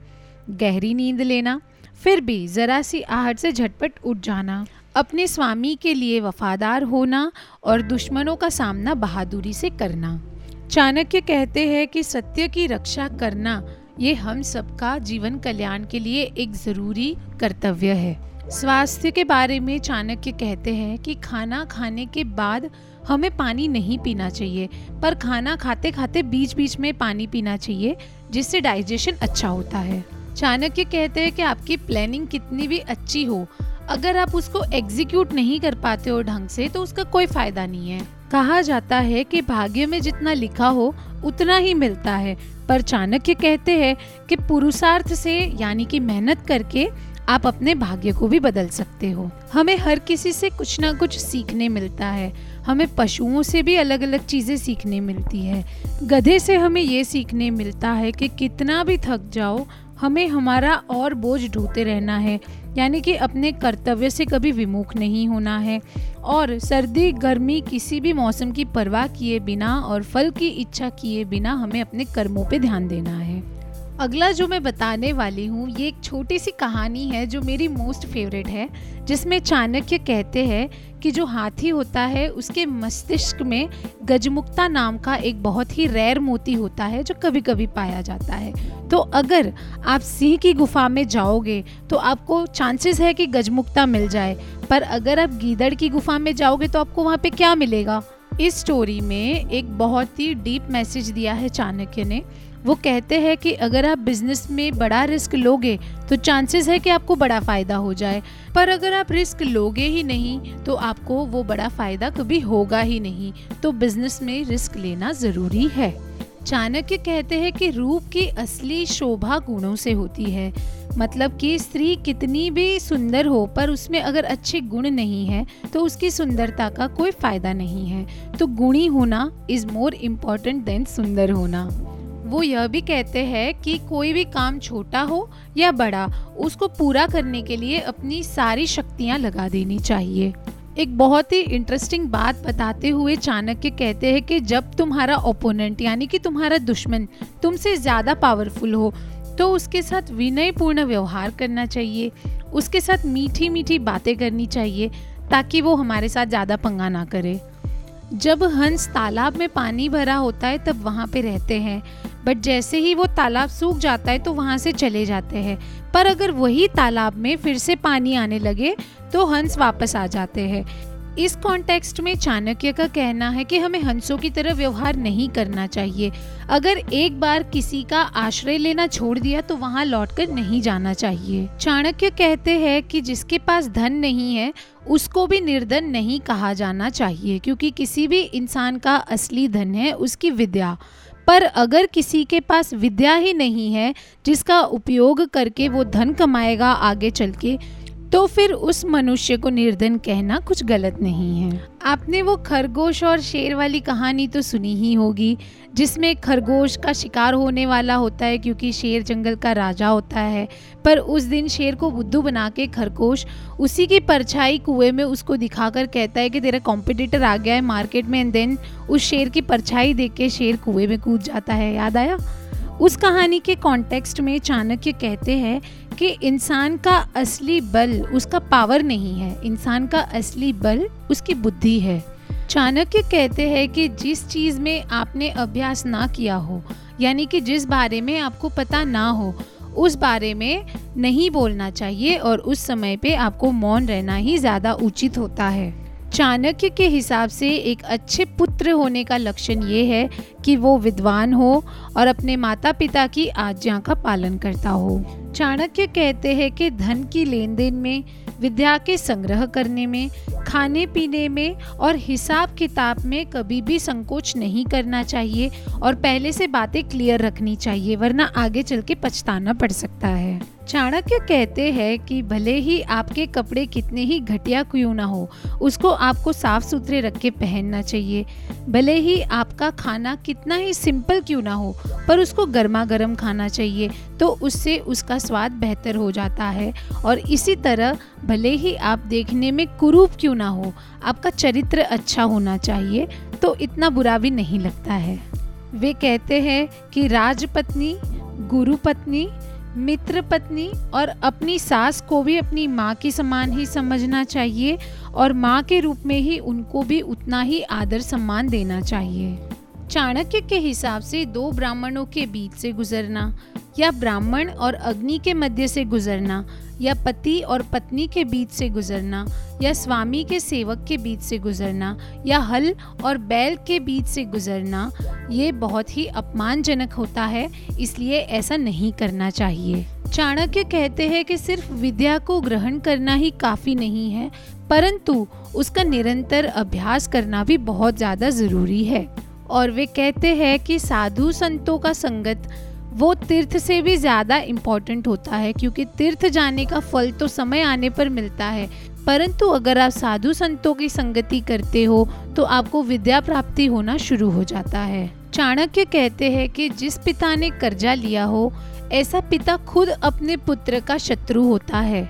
गहरी 0.51 0.93
नींद 0.95 1.21
लेना, 1.21 1.61
फिर 1.95 2.21
भी 2.21 2.47
ज़रा 2.49 2.81
सी 2.83 3.01
आहट 3.03 3.39
से 3.39 3.53
झटपट 3.53 3.93
उठ 4.05 4.21
जाना, 4.21 4.65
अपने 4.97 5.27
स्वामी 5.27 5.75
के 5.75 5.95
लिए 5.95 6.21
वफादार 6.21 6.83
होना 6.83 7.31
और 7.65 7.83
दुश्मनों 7.83 8.37
का 8.37 8.49
सामना 8.49 8.95
बहादुरी 8.97 9.53
से 9.53 9.71
करना। 9.71 10.21
चाणक्य 10.71 11.21
कहते 11.21 11.67
हैं 11.69 11.87
कि 11.89 12.03
सत्य 12.03 12.49
की 12.49 12.67
रक्षा 12.67 13.09
करना, 13.11 13.63
ये 14.01 14.15
हम 14.15 14.41
सबका 14.45 14.97
जीवन 15.01 15.39
कल्याण 15.39 15.85
के 15.85 15.99
लिए 15.99 16.23
एक 16.39 16.53
ज़रूरी 16.55 17.15
कर्तव्य 17.41 17.93
है। 17.95 18.15
स्वास्थ्य 18.51 19.11
के 19.11 19.23
बारे 19.25 19.59
में 19.61 19.79
चाणक्य 19.79 20.31
कहते 20.33 20.75
हैं 20.75 20.99
कि 20.99 21.15
खाना 21.15 21.65
खाने 21.65 22.05
के 22.07 22.23
बाद 22.25 22.69
हमें 23.09 23.31
पानी 23.37 23.67
नहीं 23.69 23.99
पीना 23.99 24.29
चाहिए, 24.31 24.69
पर 25.03 25.15
खाना 25.15 25.55
खाते 25.57 25.91
खाते 25.91 26.23
बीच 26.23 26.55
बीच 26.55 26.79
में 26.81 26.93
पानी 26.95 27.27
पीना 27.27 27.57
चाहिए, 27.57 27.97
जिससे 28.31 28.61
डाइजेशन 28.61 29.17
अच्छा 29.23 29.49
होता 29.49 29.79
है। 29.79 30.05
चाणक्य 30.37 30.85
कहते 30.85 31.21
हैं 31.21 31.33
कि 31.33 31.43
आपकी 31.43 31.77
प्लानिंग 31.77 32.27
कितनी 32.29 32.69
भी 32.69 32.79
अच्छी 32.79 33.25
हो, 33.25 33.47
अगर 33.89 34.17
आप 34.17 34.35
उसको 34.35 34.63
एग्जीक्यूट 34.75 35.33
नहीं 35.33 35.59
कर 35.61 35.75
पाते 35.75 36.11
हो 36.11 36.21
ढंग 36.23 36.49
से 36.49 36.69
तो 36.69 36.83
उसका 36.83 37.05
कोई 37.05 37.27
फ़ायदा 37.27 37.67
नहीं 37.67 37.91
है। 37.91 38.01
कहा 38.33 38.61
जाता 38.61 38.99
है 38.99 39.25
कि 39.25 39.43
भाग्य 39.43 39.87
में 39.87 40.01
जितना 40.03 40.33
लिखा 40.33 40.69
हो, 40.69 40.95
उतना 41.25 41.57
ही 41.57 41.75
मिलता 41.75 42.17
है, 42.17 42.37
पर 42.69 42.81
चाणक्य 42.83 43.35
कहते 43.35 43.73
हैं 43.73 43.95
कि 44.29 44.37
पुरुषार्थ 44.39 45.15
से, 45.15 45.39
यानी 45.61 45.85
कि 45.85 46.01
मेहनत 46.01 46.47
करके 46.49 46.89
आप 47.29 47.47
अपने 47.47 47.75
भाग्य 47.75 48.13
को 48.13 48.29
भी 48.29 48.41
बदल 48.41 48.69
सकते 48.69 49.11
हो। 49.11 49.31
हमें 49.53 49.79
हर 49.79 49.99
किसी 49.99 50.33
से 50.33 50.51
कुछ 50.51 50.81
ना 50.81 50.93
कुछ 50.93 51.19
सीखने 51.19 51.69
मिलता 51.69 52.07
है। 52.07 52.33
हमें 52.67 52.95
पशुओं 52.95 53.43
से 53.43 53.63
भी 53.63 53.77
अलग 53.77 54.03
अलग 54.03 54.27
चीज़ें 54.27 54.57
सीखने 54.57 55.01
मिलती 55.01 55.47
है। 55.47 55.65
गधे 56.03 56.39
से 56.39 56.57
हमें 56.57 56.83
ये 56.83 57.05
सीखने 57.05 57.51
मिलता 57.51 57.91
है 57.91 58.13
कि 58.13 58.29
कितना 58.29 58.85
भी 58.85 58.99
थक 58.99 59.31
जाओ, 59.33 59.67
हमें 60.01 60.29
हमारा 60.29 60.75
और 60.91 61.15
बोझ 61.15 61.51
ढोते 61.51 61.85
रहना 61.85 62.17
है। 62.17 62.41
यानी 62.79 63.01
कि 63.01 63.15
अपने 63.15 63.53
कर्तव्य 63.53 64.11
से 64.11 64.25
कभी 64.25 64.53
विमुख 64.53 64.97
नहीं 64.97 65.29
होना 65.29 65.59
है। 65.59 65.81
और 66.25 66.59
सर्दी, 66.59 67.13
गर्मी, 67.13 67.61
किसी 67.61 68.01
भी 68.01 68.13
मौसम 68.13 68.53
की 68.53 68.65
परवाह 68.65 69.07
किए 69.07 69.39
बिना 69.41 69.79
और 69.79 70.03
फल 70.03 70.31
की 70.31 70.49
इच्छा 70.49 70.89
किए 70.89 71.25
बिना 71.25 71.53
हमें 71.53 71.81
अपने 71.81 72.05
कर्मों 72.05 72.45
पे 72.45 72.59
ध्यान 72.59 72.89
देना 72.89 73.19
है। 73.19 73.56
अगला 74.01 74.31
जो 74.33 74.47
मैं 74.49 74.63
बताने 74.63 75.13
वाली 75.13 75.45
हूँ, 75.47 75.69
ये 75.71 75.87
एक 75.89 76.03
छोटी 76.05 76.39
सी 76.39 76.51
कहानी 76.51 77.05
है 77.09 77.27
जो 77.27 77.41
मेरी 77.43 77.69
मोस्ट 77.69 78.07
फेवरेट 78.07 78.49
है, 78.49 78.69
जिसमें 79.07 79.39
चाणक्य 79.41 79.99
कहते 79.99 80.45
हैं 80.47 80.69
कि 81.01 81.11
जो 81.11 81.25
हाथी 81.27 81.69
होता 81.69 82.01
है, 82.01 82.29
उसके 82.29 82.67
मस्तिष्क 82.67 83.41
में 83.43 83.69
गजमुक्ता 84.05 84.67
नाम 84.69 84.99
का 84.99 85.15
एक 85.15 85.43
बहुत 85.43 85.77
ही 85.79 85.87
रेयर 85.87 86.19
मोती 86.21 86.53
होता 86.53 86.85
है, 86.85 87.03
जो 87.03 87.15
कभी 87.23 87.41
कभी 87.41 87.67
पाया 87.67 88.01
जाता 88.01 88.35
है। 88.35 88.89
तो 88.89 88.99
अगर 88.99 89.53
आप 89.87 90.01
सिंह 90.01 90.37
की 90.37 90.53
गुफा 90.53 90.89
में 90.89 91.07
जाओगे 91.09 91.63
तो 91.91 91.97
आपको 91.97 92.45
चांसेस 92.47 93.01
है 93.01 93.15
कि 93.15 93.27
गजमुक्ता 93.27 93.87
मिल 93.87 94.09
जाए, 94.09 94.37
पर 94.71 94.83
अगर 94.83 95.21
आप 95.21 95.31
गीदड़ 95.35 95.75
की 95.75 95.89
गुफा 95.89 96.19
में 96.19 96.35
जाओगे 96.35 96.69
तो 96.69 96.81
आपको 96.81 97.05
वहाँ 97.05 97.19
पे 97.19 97.31
क्या 97.31 97.55
मिलेगा? 97.55 98.03
इस 98.41 98.55
स्टोरी 98.55 99.01
में 99.01 99.51
एक 99.51 99.77
बहुत 99.79 100.19
ही 100.21 100.35
डीप 100.35 100.67
मैसेज 100.71 101.11
दिया 101.11 101.33
है 101.33 101.49
चाणक्य 101.49 102.05
ने 102.05 102.23
वो 102.67 102.75
कहते 102.75 103.19
हैं 103.21 103.37
कि 103.37 103.53
अगर 103.63 103.87
आप 103.87 103.99
बिज़नेस 103.99 104.47
में 104.51 104.79
बड़ा 104.79 105.03
रिस्क 105.05 105.35
लोगे 105.35 105.79
तो 106.09 106.17
चांसेस 106.17 106.69
है 106.69 106.79
कि 106.79 106.91
आपको 106.91 107.17
बड़ा 107.17 107.39
फ़ायदा 107.41 107.77
हो 107.77 107.93
जाए। 107.95 108.23
पर 108.55 108.69
अगर 108.69 108.93
आप 108.93 109.13
रिस्क 109.13 109.43
लोगे 109.43 109.87
ही 109.87 110.03
नहीं 110.03 110.55
तो 110.65 110.75
आपको 110.75 111.25
वो 111.27 111.43
बड़ा 111.45 111.69
फ़ायदा 111.69 112.11
कभी 112.11 112.41
होगा 112.41 112.81
ही 112.81 112.99
नहीं। 113.01 113.33
तो 113.63 113.73
बिज़नेस 113.75 114.21
में 114.23 114.45
रिस्क 114.45 114.77
लेना 114.77 115.13
ज़रूरी 115.13 115.69
है। 115.69 115.95
चाणक्य 116.47 116.97
कहते 116.99 117.41
हैं 117.41 117.53
कि 117.53 117.71
रूप 117.71 118.09
की 118.13 118.27
असली 118.39 118.85
शोभा 118.87 119.39
गुणों 119.39 119.75
से 119.77 119.93
होती 119.93 120.25
है। 120.25 120.53
मतलब 120.99 121.37
कि 121.39 121.59
स्त्री 121.59 121.95
कितनी 121.97 122.51
भी 122.51 122.79
सुंदर 122.81 123.27
हो, 123.27 123.45
पर 123.47 123.71
उसमें 123.71 124.01
अगर 124.01 124.25
अच्छे 124.25 124.61
गुण 124.61 124.91
नहीं 124.91 125.27
है 125.27 125.47
तो 125.73 125.81
उसकी 125.81 126.11
सुंदरता 126.11 126.69
का 126.69 126.87
कोई 126.89 127.11
फ़ायदा 127.13 127.53
नहीं 127.53 127.87
है। 127.87 128.07
तो 128.39 128.47
गुणी 128.47 128.87
होना 128.87 129.31
इज़ 129.51 129.67
मोर 129.67 129.95
इम्पोर्टेंट 129.95 130.65
देन 130.65 130.85
सुंदर 130.87 131.31
होना। 131.31 131.69
वो 132.27 132.43
यह 132.43 132.67
भी 132.67 132.81
कहते 132.83 133.25
हैं 133.27 133.53
कि 133.61 133.77
कोई 133.89 134.13
भी 134.13 134.25
काम 134.27 134.59
छोटा 134.59 135.01
हो 135.03 135.29
या 135.57 135.71
बड़ा, 135.73 136.07
उसको 136.39 136.69
पूरा 136.69 137.07
करने 137.07 137.43
के 137.43 137.57
लिए 137.57 137.79
अपनी 137.81 138.23
सारी 138.25 138.67
शक्तियाँ 138.69 139.19
लगा 139.19 139.49
देनी 139.49 139.79
चाहिए। 139.81 140.33
एक 140.79 140.97
बहुत 140.99 141.33
ही 141.33 141.41
इंटरेस्टिंग 141.41 142.07
बात 142.11 142.43
बताते 142.47 142.89
हुए 142.91 143.17
चाणक्य 143.17 143.71
कहते 143.73 144.13
हैं 144.13 144.23
कि 144.23 144.41
जब 144.43 144.75
तुम्हारा 144.75 145.17
ओपोनेंट 145.19 145.81
यानी 145.83 146.07
कि 146.07 146.19
तुम्हारा 146.19 146.59
दुश्मन, 146.61 147.07
तुमसे 147.43 147.77
ज़्यादा 147.77 148.15
पावरफुल 148.17 148.75
हो 148.75 148.93
तो 149.39 149.51
उसके 149.53 149.83
साथ 149.83 150.11
विनयपूर्ण 150.13 150.85
व्यवहार 150.85 151.31
करना 151.31 151.65
चाहिए। 151.67 152.11
उसके 152.53 152.81
साथ 152.81 153.05
मीठी 153.07 153.49
मीठी 153.49 153.79
बातें 153.81 154.17
करनी 154.17 154.47
चाहिए, 154.47 154.89
ताकि 155.31 155.61
वो 155.61 155.75
हमारे 155.75 156.09
साथ 156.09 156.27
ज़्यादा 156.27 156.57
पंगा 156.57 156.89
ना 156.89 157.05
करे। 157.05 157.41
जब 158.13 158.43
हंस 158.43 158.89
तालाब 158.89 159.37
में 159.37 159.49
पानी 159.49 159.89
भरा 159.89 160.15
होता 160.15 160.47
है, 160.47 160.59
तब 160.59 160.83
वहाँ 160.83 161.07
पे 161.07 161.21
रहते 161.21 161.61
हैं। 161.61 161.83
बट 162.25 162.37
जैसे 162.37 162.79
ही 162.79 162.95
वो 162.95 163.05
तालाब 163.07 163.49
सूख 163.49 163.79
जाता 163.79 164.11
है 164.13 164.19
तो 164.19 164.33
वहाँ 164.33 164.59
से 164.59 164.73
चले 164.73 165.05
जाते 165.07 165.39
हैं। 165.39 165.59
पर 165.93 166.07
अगर 166.07 166.31
वही 166.31 166.69
तालाब 166.69 167.15
में 167.15 167.37
फिर 167.37 167.59
से 167.59 167.77
पानी 167.77 168.15
आने 168.15 168.39
लगे 168.39 168.77
तो 169.13 169.25
हंस 169.27 169.59
वापस 169.59 169.97
आ 169.97 170.07
जाते 170.07 170.41
हैं। 170.41 170.65
इस 171.19 171.35
कॉन्टेक्स्ट 171.37 172.01
में 172.01 172.15
चाणक्य 172.15 172.73
का 172.73 172.87
कहना 172.87 173.29
है 173.31 173.45
कि 173.45 173.59
हमें 173.59 173.81
हंसों 173.81 174.17
की 174.19 174.31
तरह 174.31 174.55
व्यवहार 174.55 174.97
नहीं 174.97 175.29
करना 175.29 175.67
चाहिए। 175.67 176.11
अगर 176.49 176.79
एक 176.79 177.21
बार 177.21 177.43
किसी 177.43 177.83
का 177.83 178.01
आश्रय 178.01 178.59
लेना 178.59 178.87
छोड़ 178.87 179.19
दिया 179.19 179.41
तो 179.41 179.57
वहाँ 179.57 179.85
लौटकर 179.85 180.29
नहीं 180.29 180.61
जाना 180.63 180.93
चाहिए। 180.95 181.49
चाणक्य 181.61 182.11
कहते 182.11 182.59
हैं 182.59 182.83
कि 182.83 183.01
जिसके 183.01 183.39
पास 183.39 183.69
धन 183.69 183.93
नहीं 183.93 184.35
है, 184.37 184.53
उसको 184.89 185.27
भी 185.27 185.41
निर्धन 185.41 185.85
नहीं 185.85 186.21
कहा 186.21 186.53
जाना 186.53 186.91
चाहिए, 186.91 187.39
क्योंकि 187.39 187.71
किसी 187.71 188.07
भी 188.09 188.21
इंसान 188.21 188.79
का 188.79 188.97
असली 188.97 189.49
धन 189.49 189.75
है 189.75 189.93
उसकी 189.93 190.31
विद्या। 190.33 190.77
पर 191.27 191.43
अगर 191.43 191.87
किसी 191.87 192.25
के 192.25 192.41
पास 192.41 192.73
विद्या 192.75 193.15
ही 193.15 193.33
नहीं 193.33 193.73
है, 193.73 193.95
जिसका 194.27 194.61
उपयोग 194.61 195.25
करके 195.27 195.69
वो 195.69 195.85
धन 195.85 196.13
कमाएगा 196.13 196.71
आगे 196.73 197.11
चल 197.11 197.33
के 197.35 197.59
तो 198.13 198.27
फिर 198.27 198.53
उस 198.53 198.85
मनुष्य 198.85 199.37
को 199.37 199.49
निर्धन 199.49 199.97
कहना 199.97 200.39
कुछ 200.39 200.63
गलत 200.65 200.99
नहीं 201.03 201.41
है। 201.41 201.61
आपने 201.85 202.23
वो 202.23 202.37
खरगोश 202.37 203.03
और 203.05 203.21
शेर 203.21 203.55
वाली 203.55 203.81
कहानी 203.81 204.27
तो 204.29 204.43
सुनी 204.43 204.75
ही 204.75 204.93
होगी, 204.95 205.37
जिसमें 205.75 206.15
खरगोश 206.17 206.77
का 206.77 206.93
शिकार 206.93 207.35
होने 207.35 207.67
वाला 207.67 207.95
होता 207.95 208.27
है 208.27 208.39
क्योंकि 208.39 208.73
शेर 208.73 209.03
जंगल 209.03 209.35
का 209.35 209.53
राजा 209.53 209.89
होता 209.89 210.21
है। 210.21 210.49
पर 210.85 210.99
उस 210.99 211.23
दिन 211.23 211.49
शेर 211.49 211.75
को 211.75 211.91
बुद्धू 211.91 212.23
बना 212.23 212.49
के 212.51 212.67
खरगोश 212.67 213.27
उसी 213.61 213.87
की 213.87 214.01
परछाई 214.01 214.59
कुएँ 214.59 214.91
में 214.91 215.05
उसको 215.05 215.37
दिखाकर 215.37 215.87
कहता 215.87 216.21
है 216.21 216.31
कि 216.31 216.41
तेरा 216.41 216.59
कॉम्पिटिटर 216.59 217.23
आ 217.23 217.37
गया 217.37 217.55
है 217.55 217.61
मार्केट 217.61 218.07
में 218.07 218.21
एंड 218.21 218.33
देन 218.33 218.59
उस 218.91 219.03
शेर 219.03 219.29
की 219.29 219.41
परछाई 219.41 219.95
देख 219.95 220.13
के 220.13 220.31
शेर 220.31 220.57
कुएँ 220.57 220.87
में 220.87 220.99
कूद 220.99 221.23
जाता 221.23 221.55
है। 221.55 221.75
याद 221.75 221.97
आया? 221.97 222.19
उस 222.81 222.97
कहानी 222.97 223.39
के 223.41 223.55
कॉन्टेक्स्ट 223.55 224.21
में 224.21 224.39
चाणक्य 224.39 224.93
कहते 224.93 225.33
हैं 225.33 225.61
कि 225.99 226.09
इंसान 226.23 226.77
का 226.77 226.97
असली 227.17 227.61
बल 227.61 228.01
उसका 228.15 228.39
पावर 228.39 228.83
नहीं 228.83 229.15
है। 229.15 229.41
इंसान 229.45 229.87
का 229.87 229.99
असली 229.99 230.53
बल 230.53 230.87
उसकी 231.11 231.35
बुद्धि 231.35 231.79
है। 231.81 232.03
चाणक्य 232.51 233.03
कहते 233.03 233.49
हैं 233.51 233.69
कि 233.69 233.89
जिस 233.89 234.27
चीज़ 234.29 234.61
में 234.61 234.83
आपने 234.83 235.29
अभ्यास 235.29 235.87
ना 235.87 236.07
किया 236.07 236.37
हो, 236.37 236.63
यानी 237.01 237.27
कि 237.27 237.41
जिस 237.41 237.65
बारे 237.65 238.01
में 238.01 238.19
आपको 238.19 238.49
पता 238.49 238.85
ना 238.85 239.09
हो, 239.09 239.35
उस 239.77 239.95
बारे 239.95 240.35
में 240.35 240.67
नहीं 240.97 241.31
बोलना 241.31 241.71
चाहिए 241.71 242.17
और 242.17 242.39
उस 242.39 242.67
समय 242.67 242.97
पे 242.97 243.15
आपको 243.15 243.51
मौन 243.53 243.87
रहना 243.87 244.17
ही 244.17 244.39
ज़्यादा 244.39 244.73
उचित 244.73 245.19
होता 245.19 245.49
है। 245.49 245.86
चाणक्य 246.17 246.69
के 246.69 246.87
हिसाब 246.89 247.29
से 247.29 247.49
एक 247.51 247.83
अच्छे 247.85 248.25
पुत्र 248.25 248.71
होने 248.71 249.05
का 249.05 249.17
लक्षण 249.17 249.63
ये 249.63 249.85
है 249.85 250.09
कि 250.45 250.57
वो 250.57 250.79
विद्वान 250.79 251.33
हो 251.33 251.65
और 251.97 252.07
अपने 252.07 252.37
माता 252.37 252.73
पिता 252.73 253.07
की 253.07 253.29
आज्ञा 253.29 253.79
का 253.79 253.95
पालन 253.95 254.39
करता 254.39 254.71
हो। 254.71 255.05
चाणक्य 255.37 255.87
कहते 255.87 256.35
हैं 256.35 256.53
कि 256.53 256.71
धन 256.71 257.05
की 257.05 257.25
लेन 257.25 257.55
देन 257.55 257.75
में 257.75 258.05
विद्या 258.41 258.77
के 258.79 258.97
संग्रह 258.99 259.45
करने 259.47 259.87
में, 259.87 260.09
खाने 260.47 260.87
पीने 260.87 261.29
में 261.29 261.55
और 261.55 261.97
हिसाब 261.97 262.55
किताब 262.55 263.05
में 263.05 263.25
कभी 263.27 263.61
भी 263.63 263.79
संकोच 263.79 264.37
नहीं 264.37 264.65
करना 264.65 265.03
चाहिए 265.05 265.51
और 265.83 265.95
पहले 265.95 266.33
से 266.33 266.47
बातें 266.49 266.83
क्लियर 266.85 267.23
रखनी 267.23 267.57
चाहिए, 267.57 267.97
वरना 267.97 268.25
आगे 268.37 268.63
चल 268.63 268.83
के 268.83 268.95
पछताना 268.95 269.53
पड़ 269.53 269.73
सकता 269.73 270.09
है। 270.09 270.41
चाणक्य 270.69 271.19
कहते 271.19 271.71
हैं 271.73 271.99
कि 271.99 272.21
भले 272.23 272.55
ही 272.57 272.81
आपके 272.83 273.27
कपड़े 273.27 273.65
कितने 273.67 274.03
ही 274.03 274.19
घटिया 274.21 274.63
क्यों 274.63 274.95
ना 274.95 275.05
हो, 275.05 275.29
उसको 275.61 275.89
आपको 275.89 276.33
साफ़ 276.33 276.65
सुथरे 276.65 277.01
रख 277.01 277.19
के 277.19 277.31
पहनना 277.31 277.83
चाहिए। 277.83 278.25
भले 278.69 278.95
ही 278.95 279.21
आपका 279.23 279.71
खाना 279.73 280.15
कितना 280.17 280.57
ही 280.57 280.75
सिंपल 280.75 281.21
क्यों 281.21 281.43
ना 281.43 281.55
हो, 281.55 281.75
पर 282.09 282.19
उसको 282.19 282.47
गर्मा 282.47 282.85
गर्म 282.85 283.15
खाना 283.15 283.49
चाहिए 283.49 283.91
तो 284.21 284.29
उससे 284.43 284.77
उसका 284.79 285.19
स्वाद 285.19 285.53
बेहतर 285.53 285.97
हो 285.97 286.11
जाता 286.13 286.45
है। 286.45 286.73
और 287.05 287.19
इसी 287.19 287.55
तरह 287.57 287.99
भले 288.27 288.51
ही 288.51 288.75
आप 288.75 288.99
देखने 289.09 289.51
में 289.51 289.67
कुरूप 289.79 290.13
क्यों 290.21 290.35
ना 290.35 290.49
हो, 290.49 290.73
आपका 291.03 291.31
चरित्र 291.31 291.81
अच्छा 291.81 292.23
होना 292.23 292.57
चाहिए 292.59 293.07
तो 293.43 293.55
इतना 293.57 293.91
बुरा 293.91 294.17
भी 294.19 294.31
नहीं 294.31 294.59
लगता 294.61 294.95
है। 294.95 295.19
वे 295.75 295.93
कहते 295.93 296.41
हैं 296.41 296.69
कि 296.95 297.07
राजपत्नी 297.09 297.97
गुरु 298.49 298.77
पत्नी 298.77 299.29
मित्र 299.77 300.21
पत्नी 300.23 300.67
और 300.95 301.09
अपनी 301.09 301.59
सास 301.59 302.01
को 302.01 302.23
भी 302.23 302.37
अपनी 302.39 302.67
माँ 302.67 302.95
की 302.95 303.11
समान 303.13 303.53
ही 303.53 303.67
समझना 303.67 304.23
चाहिए 304.25 304.79
और 305.15 305.33
माँ 305.33 305.63
के 305.63 305.81
रूप 305.81 306.07
में 306.07 306.19
ही 306.19 306.39
उनको 306.39 306.83
भी 306.83 307.01
उतना 307.01 307.41
ही 307.41 307.61
आदर 307.63 308.01
सम्मान 308.01 308.49
देना 308.49 308.81
चाहिए। 308.81 309.49
चाणक्य 309.91 310.41
के 310.41 310.59
हिसाब 310.59 311.03
से 311.03 311.25
दो 311.27 311.51
ब्राह्मणों 311.53 312.05
के 312.05 312.25
बीच 312.27 312.53
से 312.53 312.73
गुजरना 312.73 313.33
या 313.79 313.91
ब्राह्मण 313.91 314.51
और 314.51 314.75
अग्नि 314.75 315.19
के 315.25 315.35
मध्य 315.35 315.69
से 315.69 315.85
गुजरना 315.85 316.45
या 316.81 316.95
पति 316.95 317.41
और 317.41 317.63
पत्नी 317.63 318.07
के 318.07 318.25
बीच 318.25 318.51
से 318.51 318.69
गुजरना, 318.69 319.27
या 319.63 319.73
स्वामी 319.73 320.25
के 320.25 320.41
सेवक 320.41 320.85
के 320.89 320.97
बीच 320.97 321.21
से 321.21 321.39
गुजरना, 321.39 321.97
या 322.27 322.39
हल 322.39 322.75
और 323.05 323.19
बैल 323.19 323.57
के 323.57 323.81
बीच 323.81 324.07
से 324.07 324.25
गुजरना, 324.25 324.91
ये 325.31 325.53
बहुत 325.53 325.97
ही 325.97 326.07
अपमानजनक 326.07 326.93
होता 326.93 327.25
है, 327.25 327.49
इसलिए 327.81 328.19
ऐसा 328.19 328.57
नहीं 328.57 328.93
करना 328.93 329.31
चाहिए। 329.31 329.87
चाणक्य 330.13 330.65
कहते 330.65 331.09
हैं 331.09 331.25
कि 331.25 331.37
सिर्फ़ 331.39 331.73
विद्या 331.73 332.19
को 332.19 332.41
ग्रहण 332.41 332.79
करना 332.79 333.15
ही 333.15 333.31
काफ़ी 333.31 333.75
नहीं 333.75 334.11
है, 334.11 334.31
परंतु 334.71 335.27
उसका 335.55 335.83
निरंतर 335.83 336.45
अभ्यास 336.45 337.07
करना 337.07 337.45
भी 337.45 337.57
बहुत 337.59 337.97
ज़्यादा 337.97 338.31
ज़रूरी 338.31 338.85
है। 338.85 339.09
और 339.51 339.71
वे 339.71 339.87
कहते 339.87 340.35
हैं 340.35 340.59
कि 340.59 340.79
साधु 340.79 341.33
संतों 341.33 341.79
का 341.79 341.93
संगत 341.93 342.49
वो 342.97 343.13
तीर्थ 343.21 343.57
से 343.59 343.81
भी 343.83 343.97
ज़्यादा 343.97 344.37
इंपॉर्टेंट 344.39 345.07
होता 345.09 345.37
है, 345.37 345.53
क्योंकि 345.53 345.85
तीर्थ 345.99 346.27
जाने 346.27 346.65
का 346.65 346.81
फल 346.83 347.11
तो 347.13 347.29
समय 347.29 347.63
आने 347.63 347.91
पर 347.91 348.09
मिलता 348.11 348.45
है। 348.47 348.69
परंतु 349.07 349.49
अगर 349.49 349.79
आप 349.79 349.91
साधु 349.91 350.33
संतों 350.33 350.73
की 350.75 350.89
संगति 350.89 351.41
करते 351.41 351.85
हो 351.85 352.09
तो 352.37 352.43
आपको 352.45 352.83
विद्या 352.83 353.21
प्राप्ति 353.21 353.67
होना 353.67 353.97
शुरू 353.99 354.31
हो 354.31 354.45
जाता 354.45 354.81
है। 354.81 355.11
चाणक्य 355.35 355.85
कहते 355.85 356.31
हैं 356.31 356.49
कि 356.51 356.69
जिस 356.71 356.99
पिता 356.99 357.35
ने 357.35 357.51
कर्जा 357.53 357.95
लिया 357.95 358.25
हो, 358.25 358.53
ऐसा 358.93 359.21
पिता 359.21 359.57
खुद 359.67 359.89
अपने 359.89 360.37
पुत्र 360.39 360.81
का 360.81 360.97
शत्रु 360.99 361.43
होता 361.43 361.79
है। 361.81 362.09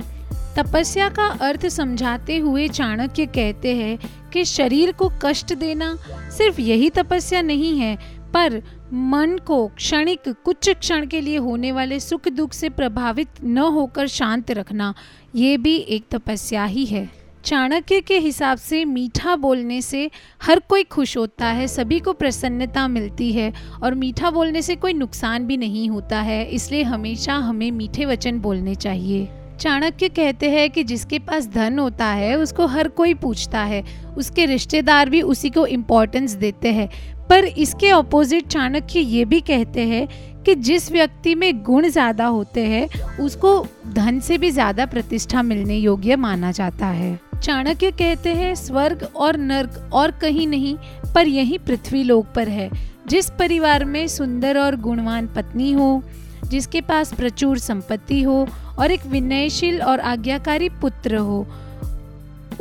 तपस्या 0.57 1.09
का 1.09 1.27
अर्थ 1.43 1.67
समझाते 1.69 2.37
हुए 2.39 2.69
चाणक्य 2.71 3.27
कहते 3.29 3.75
हैं 3.77 3.99
कि 4.33 4.45
शरीर 4.47 4.93
को 4.93 5.11
कष्ट 5.23 5.55
देना 5.55 5.95
सिर्फ़ 6.37 6.61
यही 6.61 6.91
तपस्या 6.91 7.43
नहीं 7.43 7.79
है, 7.79 7.97
पर 8.35 8.63
मन 8.93 9.39
को 9.47 9.67
क्षणिक, 9.67 10.29
कुछ 10.45 10.69
क्षण 10.71 11.07
के 11.07 11.21
लिए 11.21 11.37
होने 11.37 11.73
वाले 11.73 12.01
सुख 12.01 12.29
दुख 12.29 12.53
से 12.53 12.69
प्रभावित 12.69 13.29
न 13.45 13.59
होकर 13.59 14.07
शांत 14.07 14.51
रखना, 14.51 14.95
ये 15.35 15.57
भी 15.57 15.77
एक 15.77 16.05
तपस्या 16.11 16.65
ही 16.65 16.85
है। 16.85 17.09
चाणक्य 17.45 18.01
के 18.01 18.19
हिसाब 18.19 18.59
से 18.59 18.85
मीठा 18.85 19.35
बोलने 19.37 19.81
से 19.83 20.11
हर 20.43 20.61
कोई 20.61 20.83
खुश 20.83 21.17
होता 21.17 21.47
है, 21.47 21.67
सभी 21.69 21.99
को 22.01 22.13
प्रसन्नता 22.13 22.89
मिलती 22.89 23.33
है 23.33 23.53
और 23.83 23.95
मीठा 23.95 24.31
बोलने 24.31 24.63
से 24.63 24.77
कोई 24.77 24.93
नुकसान 24.93 25.47
भी 25.47 25.57
नहीं 25.57 25.89
होता 25.91 26.21
है, 26.21 26.45
इसलिए 26.45 26.83
हमेशा 26.83 27.35
हमें 27.35 27.71
मीठे 27.71 28.05
वचन 28.05 28.39
बोलने 28.39 28.75
चाहिए। 28.75 29.29
चाणक्य 29.61 30.09
कहते 30.09 30.51
हैं 30.51 30.71
कि 30.71 30.83
जिसके 30.85 31.19
पास 31.19 31.47
धन 31.49 31.79
होता 31.79 32.07
है, 32.07 32.35
उसको 32.39 32.67
हर 32.67 32.89
कोई 32.89 33.15
पूछता 33.15 33.61
है, 33.61 33.83
उसके 34.17 34.47
रिश्तेदार 34.47 35.11
भी 35.11 35.23
उसी 35.23 35.51
को 35.51 35.67
इम्पोर्टेंस 35.67 36.33
देते 36.33 36.73
हैं। 36.73 36.89
पर 37.31 37.45
इसके 37.45 37.91
ऑपोजिट 37.93 38.47
चाणक्य 38.47 39.01
ये 39.01 39.25
भी 39.25 39.41
कहते 39.41 39.87
हैं 39.87 40.07
कि 40.45 40.55
जिस 40.55 40.91
व्यक्ति 40.93 41.35
में 41.35 41.63
गुण 41.63 41.89
ज़्यादा 41.89 42.27
होते 42.27 42.65
हैं, 42.65 42.89
उसको 43.19 43.67
धन 43.87 44.21
से 44.21 44.39
भी 44.39 44.51
ज़्यादा 44.51 44.87
प्रतिष्ठा 44.87 45.43
मिलने 45.43 45.77
योग्य 45.77 46.17
माना 46.17 46.51
जाता 46.53 46.87
है। 46.87 47.19
चाणक्य 47.43 47.91
कहते 47.91 48.35
हैं, 48.35 48.55
स्वर्ग 48.55 49.03
और 49.17 49.37
नर्क 49.37 49.91
और 49.93 50.11
कहीं 50.11 50.47
नहीं, 50.47 50.77
पर 51.15 51.29
यही 51.29 51.59
पृथ्वी 51.59 52.03
लोक 52.03 52.27
पर 52.27 52.49
है। 52.49 52.71
जिस 53.09 53.31
परिवार 53.31 53.85
में 53.85 54.07
सुंदर 54.09 54.59
और 54.59 54.77
गुणवान 54.77 55.27
पत्नी 55.27 55.73
हो, 55.73 56.03
जिसके 56.45 56.81
पास 56.81 57.13
प्रचुर 57.13 57.59
संपत्ति 57.59 58.23
हो 58.23 58.47
और 58.79 58.91
एक 58.91 59.07
विनयशील 59.07 59.83
और 59.83 60.01
आज्ञाकारी 60.01 60.69
पुत्र 60.81 61.17
हो, 61.17 61.47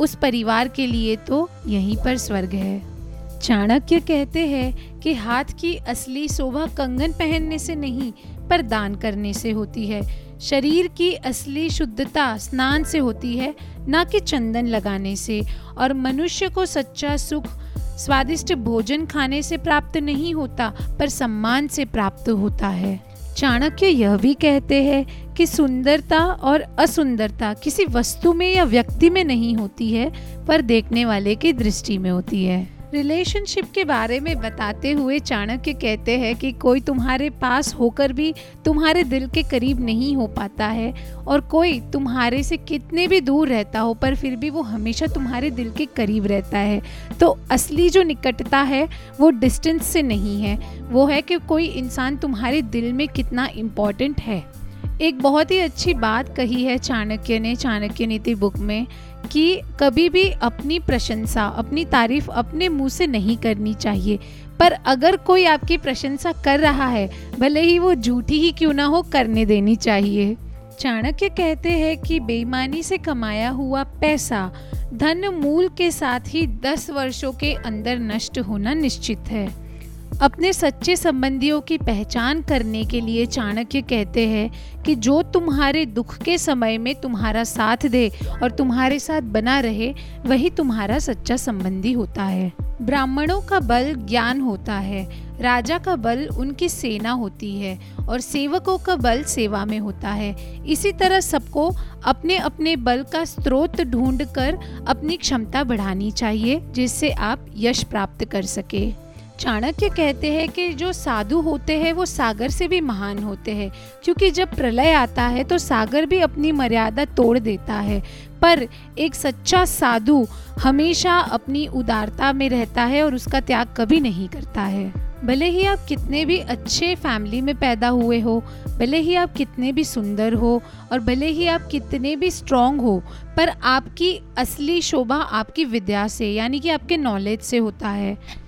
उस 0.00 0.14
परिवार 0.14 0.68
के 0.68 0.86
लिए 0.86 1.16
तो 1.16 1.48
यहीं 1.66 1.96
पर 1.96 2.16
स्वर्ग 2.16 2.54
है। 2.54 2.95
चाणक्य 3.46 4.00
कहते 4.00 4.46
हैं 4.46 5.00
कि 5.00 5.14
हाथ 5.14 5.44
की 5.60 5.76
असली 5.76 6.28
शोभा 6.28 6.66
कंगन 6.66 7.12
पहनने 7.12 7.58
से 7.58 7.74
नहीं, 7.74 8.12
पर 8.50 8.62
दान 8.62 8.94
करने 8.94 9.34
से 9.34 9.50
होती 9.50 9.86
है। 9.86 10.22
शरीर 10.40 10.86
की 10.86 11.14
असली 11.14 11.70
शुद्धता 11.70 12.38
स्नान 12.38 12.84
से 12.84 12.98
होती 12.98 13.36
है, 13.36 13.56
ना 13.88 14.04
कि 14.04 14.20
चंदन 14.20 14.66
लगाने 14.66 15.16
से। 15.16 15.42
और 15.78 15.92
मनुष्य 15.92 16.48
को 16.48 16.66
सच्चा 16.66 17.16
सुख, 17.16 17.46
स्वादिष्ट 17.78 18.54
भोजन 18.54 19.06
खाने 19.06 19.42
से 19.42 19.56
प्राप्त 19.56 19.96
नहीं 19.96 20.34
होता, 20.34 20.74
पर 20.98 21.08
सम्मान 21.08 21.68
से 21.68 21.84
प्राप्त 21.84 22.28
होता 22.28 22.68
है। 22.68 23.00
चाणक्य 23.36 23.86
यह 23.86 24.16
भी 24.16 24.34
कहते 24.34 24.82
हैं 24.82 25.34
कि 25.34 25.46
सुंदरता 25.46 26.18
और 26.18 26.60
असुंदरता 26.60 27.54
किसी 27.54 27.84
वस्तु 27.84 28.32
में 28.32 28.54
या 28.54 28.64
व्यक्ति 28.64 29.10
में 29.10 29.24
नहीं 29.24 29.54
होती 29.54 29.90
है, 29.90 30.12
पर 30.46 30.62
देखने 30.62 31.04
वाले 31.04 31.34
की 31.34 31.52
दृष्टि 31.52 31.98
में 31.98 32.10
होती 32.10 32.44
है। 32.44 32.75
रिलेशनशिप 32.96 33.64
के 33.74 33.84
बारे 33.84 34.20
में 34.20 34.38
बताते 34.38 34.92
हुए 34.92 35.18
चाणक्य 35.18 35.72
कहते 35.72 36.18
हैं 36.18 36.34
कि 36.36 36.52
कोई 36.52 36.80
तुम्हारे 36.80 37.30
पास 37.30 37.74
होकर 37.74 38.12
भी 38.12 38.32
तुम्हारे 38.64 39.02
दिल 39.04 39.28
के 39.28 39.42
करीब 39.42 39.80
नहीं 39.80 40.14
हो 40.16 40.26
पाता 40.26 40.66
है 40.66 40.92
और 41.26 41.40
कोई 41.40 41.80
तुम्हारे 41.92 42.42
से 42.42 42.56
कितने 42.56 43.06
भी 43.06 43.20
दूर 43.20 43.48
रहता 43.48 43.80
हो, 43.80 43.94
पर 43.94 44.14
फिर 44.14 44.36
भी 44.36 44.50
वो 44.50 44.62
हमेशा 44.62 45.06
तुम्हारे 45.06 45.50
दिल 45.50 45.70
के 45.70 45.86
करीब 45.86 46.26
रहता 46.26 46.58
है। 46.58 46.82
तो 47.20 47.38
असली 47.50 47.88
जो 47.90 48.02
निकटता 48.02 48.58
है, 48.58 48.88
वो 49.20 49.30
डिस्टेंस 49.30 49.86
से 49.86 50.02
नहीं 50.02 50.42
है। 50.42 50.58
वो 50.90 51.06
है 51.06 51.22
कि 51.22 51.38
कोई 51.38 51.66
इंसान 51.66 52.16
तुम्हारे 52.16 52.62
दिल 52.62 52.92
में 52.92 53.08
कितना 53.08 53.48
इम्पोर्टेंट 53.56 54.20
है। 54.20 54.44
एक 55.00 55.18
बहुत 55.18 55.50
ही 55.50 55.58
अच्छी 55.58 55.94
बात 55.94 56.36
कही 56.36 56.62
है 56.64 56.78
चाणक्य 56.78 57.38
ने, 57.38 57.54
चाणक्य 57.56 58.06
नीति 58.06 58.34
बुक 58.34 58.56
में 58.56 58.86
कि 59.32 59.60
कभी 59.80 60.08
भी 60.08 60.30
अपनी 60.30 60.78
प्रशंसा, 60.78 61.44
अपनी 61.44 61.84
तारीफ़ 61.84 62.30
अपने 62.30 62.68
मुँह 62.68 62.88
से 62.88 63.06
नहीं 63.06 63.36
करनी 63.36 63.74
चाहिए। 63.74 64.18
पर 64.60 64.72
अगर 64.72 65.16
कोई 65.16 65.44
आपकी 65.44 65.76
प्रशंसा 65.76 66.32
कर 66.32 66.60
रहा 66.60 66.86
है, 66.86 67.10
भले 67.40 67.60
ही 67.60 67.78
वो 67.78 67.94
झूठी 67.94 68.40
ही 68.40 68.52
क्यों 68.52 68.72
ना 68.72 68.84
हो, 68.84 69.02
करने 69.02 69.46
देनी 69.46 69.76
चाहिए। 69.76 70.36
चाणक्य 70.80 71.28
कहते 71.28 71.70
हैं 71.70 71.98
कि 71.98 72.20
बेईमानी 72.20 72.82
से 72.82 72.98
कमाया 72.98 73.50
हुआ 73.50 73.82
पैसा 73.82 74.52
धन 74.94 75.28
मूल 75.28 75.68
के 75.68 75.90
साथ 75.90 76.20
ही 76.28 76.46
दस 76.46 76.90
वर्षों 76.90 77.32
के 77.32 77.54
अंदर 77.54 77.98
नष्ट 77.98 78.38
होना 78.38 78.74
निश्चित 78.74 79.18
है। 79.18 79.65
अपने 80.22 80.52
सच्चे 80.52 80.96
संबंधियों 80.96 81.60
की 81.60 81.76
पहचान 81.78 82.40
करने 82.42 82.84
के 82.84 83.00
लिए 83.00 83.26
चाणक्य 83.26 83.80
कहते 83.80 84.26
हैं 84.28 84.82
कि 84.82 84.94
जो 84.94 85.22
तुम्हारे 85.22 85.84
दुख 85.86 86.16
के 86.18 86.38
समय 86.38 86.78
में 86.78 86.94
तुम्हारा 86.94 87.44
साथ 87.44 87.86
दे 87.86 88.08
और 88.42 88.50
तुम्हारे 88.50 88.98
साथ 88.98 89.20
बना 89.20 89.58
रहे, 89.60 89.92
वही 90.26 90.50
तुम्हारा 90.50 90.98
सच्चा 90.98 91.36
संबंधी 91.36 91.92
होता 91.92 92.24
है। 92.24 92.52
ब्राह्मणों 92.82 93.40
का 93.40 93.60
बल 93.60 93.94
ज्ञान 93.98 94.40
होता 94.40 94.74
है, 94.74 95.04
राजा 95.40 95.78
का 95.78 95.96
बल 95.96 96.26
उनकी 96.38 96.68
सेना 96.68 97.10
होती 97.10 97.54
है 97.60 97.78
और 98.08 98.20
सेवकों 98.20 98.78
का 98.78 98.96
बल 98.96 99.22
सेवा 99.22 99.64
में 99.64 99.78
होता 99.78 100.08
है। 100.08 100.34
इसी 100.66 100.92
तरह 100.92 101.20
सबको 101.20 101.70
अपने 102.04 102.36
अपने 102.36 102.76
बल 102.76 103.04
का 103.12 103.24
स्रोत 103.24 103.80
ढूंढकर 103.80 104.58
अपनी 104.88 105.16
क्षमता 105.16 105.64
बढ़ानी 105.64 106.10
चाहिए, 106.10 106.60
जिससे 106.72 107.10
आप 107.10 107.46
यश 107.56 107.82
प्राप्त 107.84 108.24
कर 108.24 108.42
सके। 108.42 109.05
चाणक्य 109.40 109.88
कहते 109.88 110.32
हैं 110.32 110.48
कि 110.48 110.68
जो 110.68 110.92
साधु 110.92 111.40
होते 111.40 111.78
हैं, 111.78 111.92
वो 111.92 112.06
सागर 112.06 112.48
से 112.48 112.68
भी 112.68 112.80
महान 112.80 113.18
होते 113.18 113.52
हैं। 113.52 113.72
क्योंकि 114.04 114.30
जब 114.30 114.54
प्रलय 114.54 114.92
आता 114.92 115.26
है 115.26 115.44
तो 115.44 115.58
सागर 115.58 116.06
भी 116.06 116.20
अपनी 116.20 116.52
मर्यादा 116.52 117.04
तोड़ 117.04 117.38
देता 117.38 117.74
है। 117.74 118.02
पर 118.42 118.68
एक 118.98 119.14
सच्चा 119.14 119.64
साधु 119.64 120.26
हमेशा 120.60 121.18
अपनी 121.18 121.66
उदारता 121.66 122.32
में 122.32 122.48
रहता 122.48 122.82
है 122.82 123.02
और 123.04 123.14
उसका 123.14 123.40
त्याग 123.40 123.74
कभी 123.76 124.00
नहीं 124.00 124.28
करता 124.28 124.62
है। 124.62 125.06
भले 125.24 125.46
ही 125.46 125.64
आप 125.64 125.78
कितने 125.88 126.24
भी 126.24 126.38
अच्छे 126.38 126.94
फैमिली 126.94 127.40
में 127.40 127.54
पैदा 127.54 127.88
हुए 127.88 128.20
हो, 128.20 128.44
भले 128.78 128.98
ही 128.98 129.14
आप 129.14 129.32
कितने 129.32 129.72
भी 129.72 129.84
सुंदर 129.84 130.32
हो, 130.32 130.62
और 130.92 131.00
भले 131.00 131.26
ही 131.26 131.46
आप 131.46 131.66
कितने 131.66 132.16
भी 132.16 132.30
स्ट्रांग 132.30 132.80
हो, 132.80 133.02
पर 133.36 133.48
आपकी 133.48 134.20
असली 134.38 134.82
शोभा 134.82 135.16
आपकी 135.16 135.64
विद्या 135.64 136.08
से, 136.08 136.32
यानी 136.32 136.60
कि 136.60 136.70
आपके 136.70 136.96
नॉलेज 136.96 137.40
से 137.40 137.58
होता 137.58 137.88
है। 137.88 138.45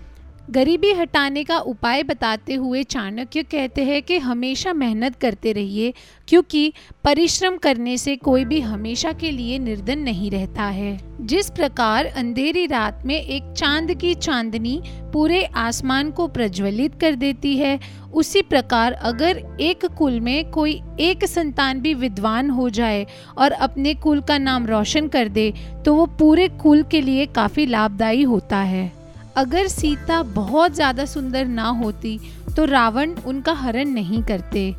गरीबी 0.51 0.93
हटाने 0.93 1.43
का 1.45 1.59
उपाय 1.61 2.03
बताते 2.03 2.55
हुए 2.55 2.83
चाणक्य 2.83 3.43
कहते 3.43 3.85
हैं 3.85 4.03
कि 4.03 4.19
हमेशा 4.19 4.73
मेहनत 4.73 5.17
करते 5.17 5.53
रहिए, 5.53 5.93
क्योंकि 6.29 6.73
परिश्रम 7.05 7.57
करने 7.57 7.97
से 7.99 8.17
कोई 8.17 8.45
भी 8.45 8.61
हमेशा 8.61 9.13
के 9.13 9.31
लिए 9.31 9.59
निर्धन 9.59 9.99
नहीं 9.99 10.31
रहता 10.31 10.63
है। 10.63 10.97
जिस 11.21 11.51
प्रकार 11.51 12.07
अंधेरी 12.07 12.67
रात 12.67 13.03
में 13.07 13.15
एक 13.17 13.53
चाँद 13.53 13.95
की 13.95 14.15
चांदनी 14.15 14.81
पूरे 15.13 15.45
आसमान 15.45 16.11
को 16.11 16.27
प्रज्वलित 16.29 16.95
कर 17.01 17.15
देती 17.15 17.57
है, 17.57 17.79
उसी 18.15 18.43
प्रकार 18.43 18.93
अगर 18.93 19.45
एक 19.61 19.87
कुल 19.99 20.21
में 20.21 20.51
कोई 20.51 20.81
एक 21.01 21.25
संतान 21.25 21.81
भी 21.81 21.95
विद्वान 21.95 22.51
हो 22.51 22.69
जाए 22.71 23.07
और 23.39 23.53
अपने 23.53 23.95
कुल 23.95 24.21
का 24.21 24.39
नाम 24.39 24.67
रोशन 24.67 25.09
कर 25.09 25.29
दे 25.29 25.53
तो 25.85 25.95
वो 25.95 26.07
पूरे 26.19 26.49
कुल 26.63 26.83
के 26.83 27.01
लिए 27.01 27.27
काफ़ी 27.27 27.67
लाभदायी 27.67 28.23
होता 28.23 28.57
है। 28.57 28.98
अगर 29.39 29.67
सीता 29.69 30.23
बहुत 30.25 30.75
ज़्यादा 30.75 31.05
सुंदर 31.05 31.45
ना 31.47 31.69
होती 31.75 32.19
तो 32.57 32.65
रावण 32.65 33.15
उनका 33.27 33.53
हरण 33.55 33.89
नहीं 33.91 34.23
करते। 34.23 34.75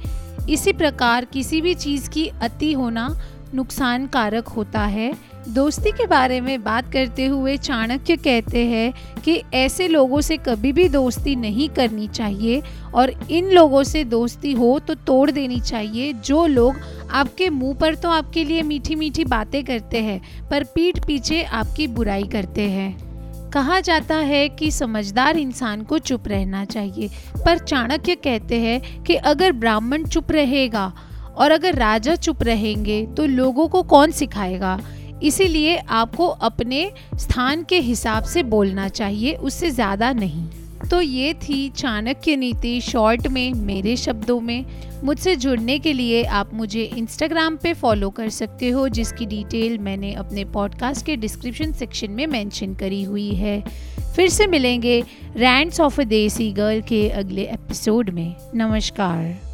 इसी 0.50 0.74
प्रकार 0.74 1.26
किसी 1.26 1.62
भी 1.62 1.74
चीज़ 1.76 2.10
की 2.10 2.28
अति 2.42 2.72
होना 2.74 3.08
नुकसान 3.54 4.08
कारक 4.08 4.48
होता 4.48 4.82
है। 4.88 5.12
दोस्ती 5.50 5.92
के 5.92 6.08
बारे 6.08 6.42
में 6.42 6.64
बात 6.64 6.92
करते 6.94 7.26
हुए 7.28 7.56
चाणक्य 7.60 8.16
कहते 8.18 8.66
हैं 8.66 9.22
कि 9.24 9.42
ऐसे 9.56 9.88
लोगों 9.88 10.22
से 10.22 10.38
कभी 10.40 10.72
भी 10.74 10.90
दोस्ती 10.90 11.36
नहीं 11.38 11.70
करनी 11.70 12.08
चाहिए 12.10 12.62
और 12.94 13.14
इन 13.32 13.52
लोगों 13.52 13.84
से 13.86 14.04
दोस्ती 14.06 14.54
हो 14.54 14.78
तो 14.80 14.96
तोड़ 14.98 15.30
देनी 15.32 15.60
चाहिए। 15.62 16.14
जो 16.16 16.46
लोग 16.48 16.80
आपके 17.12 17.50
मुँह 17.52 17.76
पर 17.76 17.96
तो 17.96 18.10
आपके 18.12 18.44
लिए 18.44 18.62
मीठी 18.64 18.96
मीठी 18.96 19.26
बातें 19.26 19.64
करते 19.66 20.02
हैं, 20.02 20.22
पर 20.50 20.64
पीठ 20.66 21.06
पीछे 21.06 21.44
आपकी 21.44 21.88
बुराई 21.90 22.24
करते 22.24 22.70
हैं। 22.70 23.09
कहा 23.54 23.80
जाता 23.80 24.16
है 24.16 24.48
कि 24.50 24.70
समझदार 24.72 25.38
इंसान 25.38 25.82
को 25.84 25.98
चुप 26.00 26.28
रहना 26.28 26.64
चाहिए। 26.66 27.10
पर 27.46 27.58
चाणक्य 27.58 28.16
कहते 28.16 28.60
हैं 28.60 29.04
कि 29.04 29.16
अगर 29.16 29.52
ब्राह्मण 29.54 30.04
चुप 30.06 30.32
रहेगा 30.32 30.92
और 31.36 31.52
अगर 31.52 31.76
राजा 31.76 32.16
चुप 32.18 32.44
रहेंगे 32.44 33.06
तो 33.18 33.26
लोगों 33.26 33.68
को 33.68 33.84
कौन 33.86 34.12
सिखाएगा? 34.12 34.80
इसीलिए 35.24 35.76
आपको 35.78 36.28
अपने 36.28 36.92
स्थान 37.16 37.64
के 37.64 37.80
हिसाब 37.80 38.24
से 38.24 38.44
बोलना 38.46 38.88
चाहिए, 38.90 39.34
उससे 39.34 39.72
ज़्यादा 39.72 40.12
नहीं। 40.14 40.48
तो 40.92 41.02
ये 41.02 41.34
थी 41.34 41.70
चाणक्य 41.70 42.36
नीति 42.36 42.82
शॉर्ट 42.82 43.28
में, 43.28 43.54
मेरे 43.54 43.96
शब्दों 43.96 44.42
में। 44.42 44.66
मुझसे 45.04 45.36
जुड़ने 45.36 45.80
के 45.80 45.94
लिए 45.94 46.24
आप 46.24 46.54
मुझे 46.54 46.84
इंस्टाग्राम 46.84 47.58
पे 47.58 47.74
फॉलो 47.74 48.10
कर 48.10 48.30
सकते 48.30 48.70
हो, 48.70 48.88
जिसकी 48.90 49.26
डिटेल 49.26 49.78
मैंने 49.78 50.14
अपने 50.14 50.46
पॉडकास्ट 50.46 51.06
के 51.06 51.16
डिस्क्रिप्शन 51.16 51.72
सेक्शन 51.72 52.12
में 52.12 52.28
मेंशन 52.28 52.74
करी 52.74 53.04
हुई 53.04 53.30
है। 53.30 53.64
फिर 54.16 54.30
से 54.30 54.48
मिलेंगे 54.48 55.04
रैंड्स 55.36 55.80
ऑफ़ 55.80 56.02
अ 56.02 56.04
देसी 56.04 56.52
गर्ल 56.52 56.82
के 56.82 57.10
अगले 57.10 57.44
एपिसोड 57.44 58.10
में। 58.10 58.36
नमस्कार। 58.56 59.49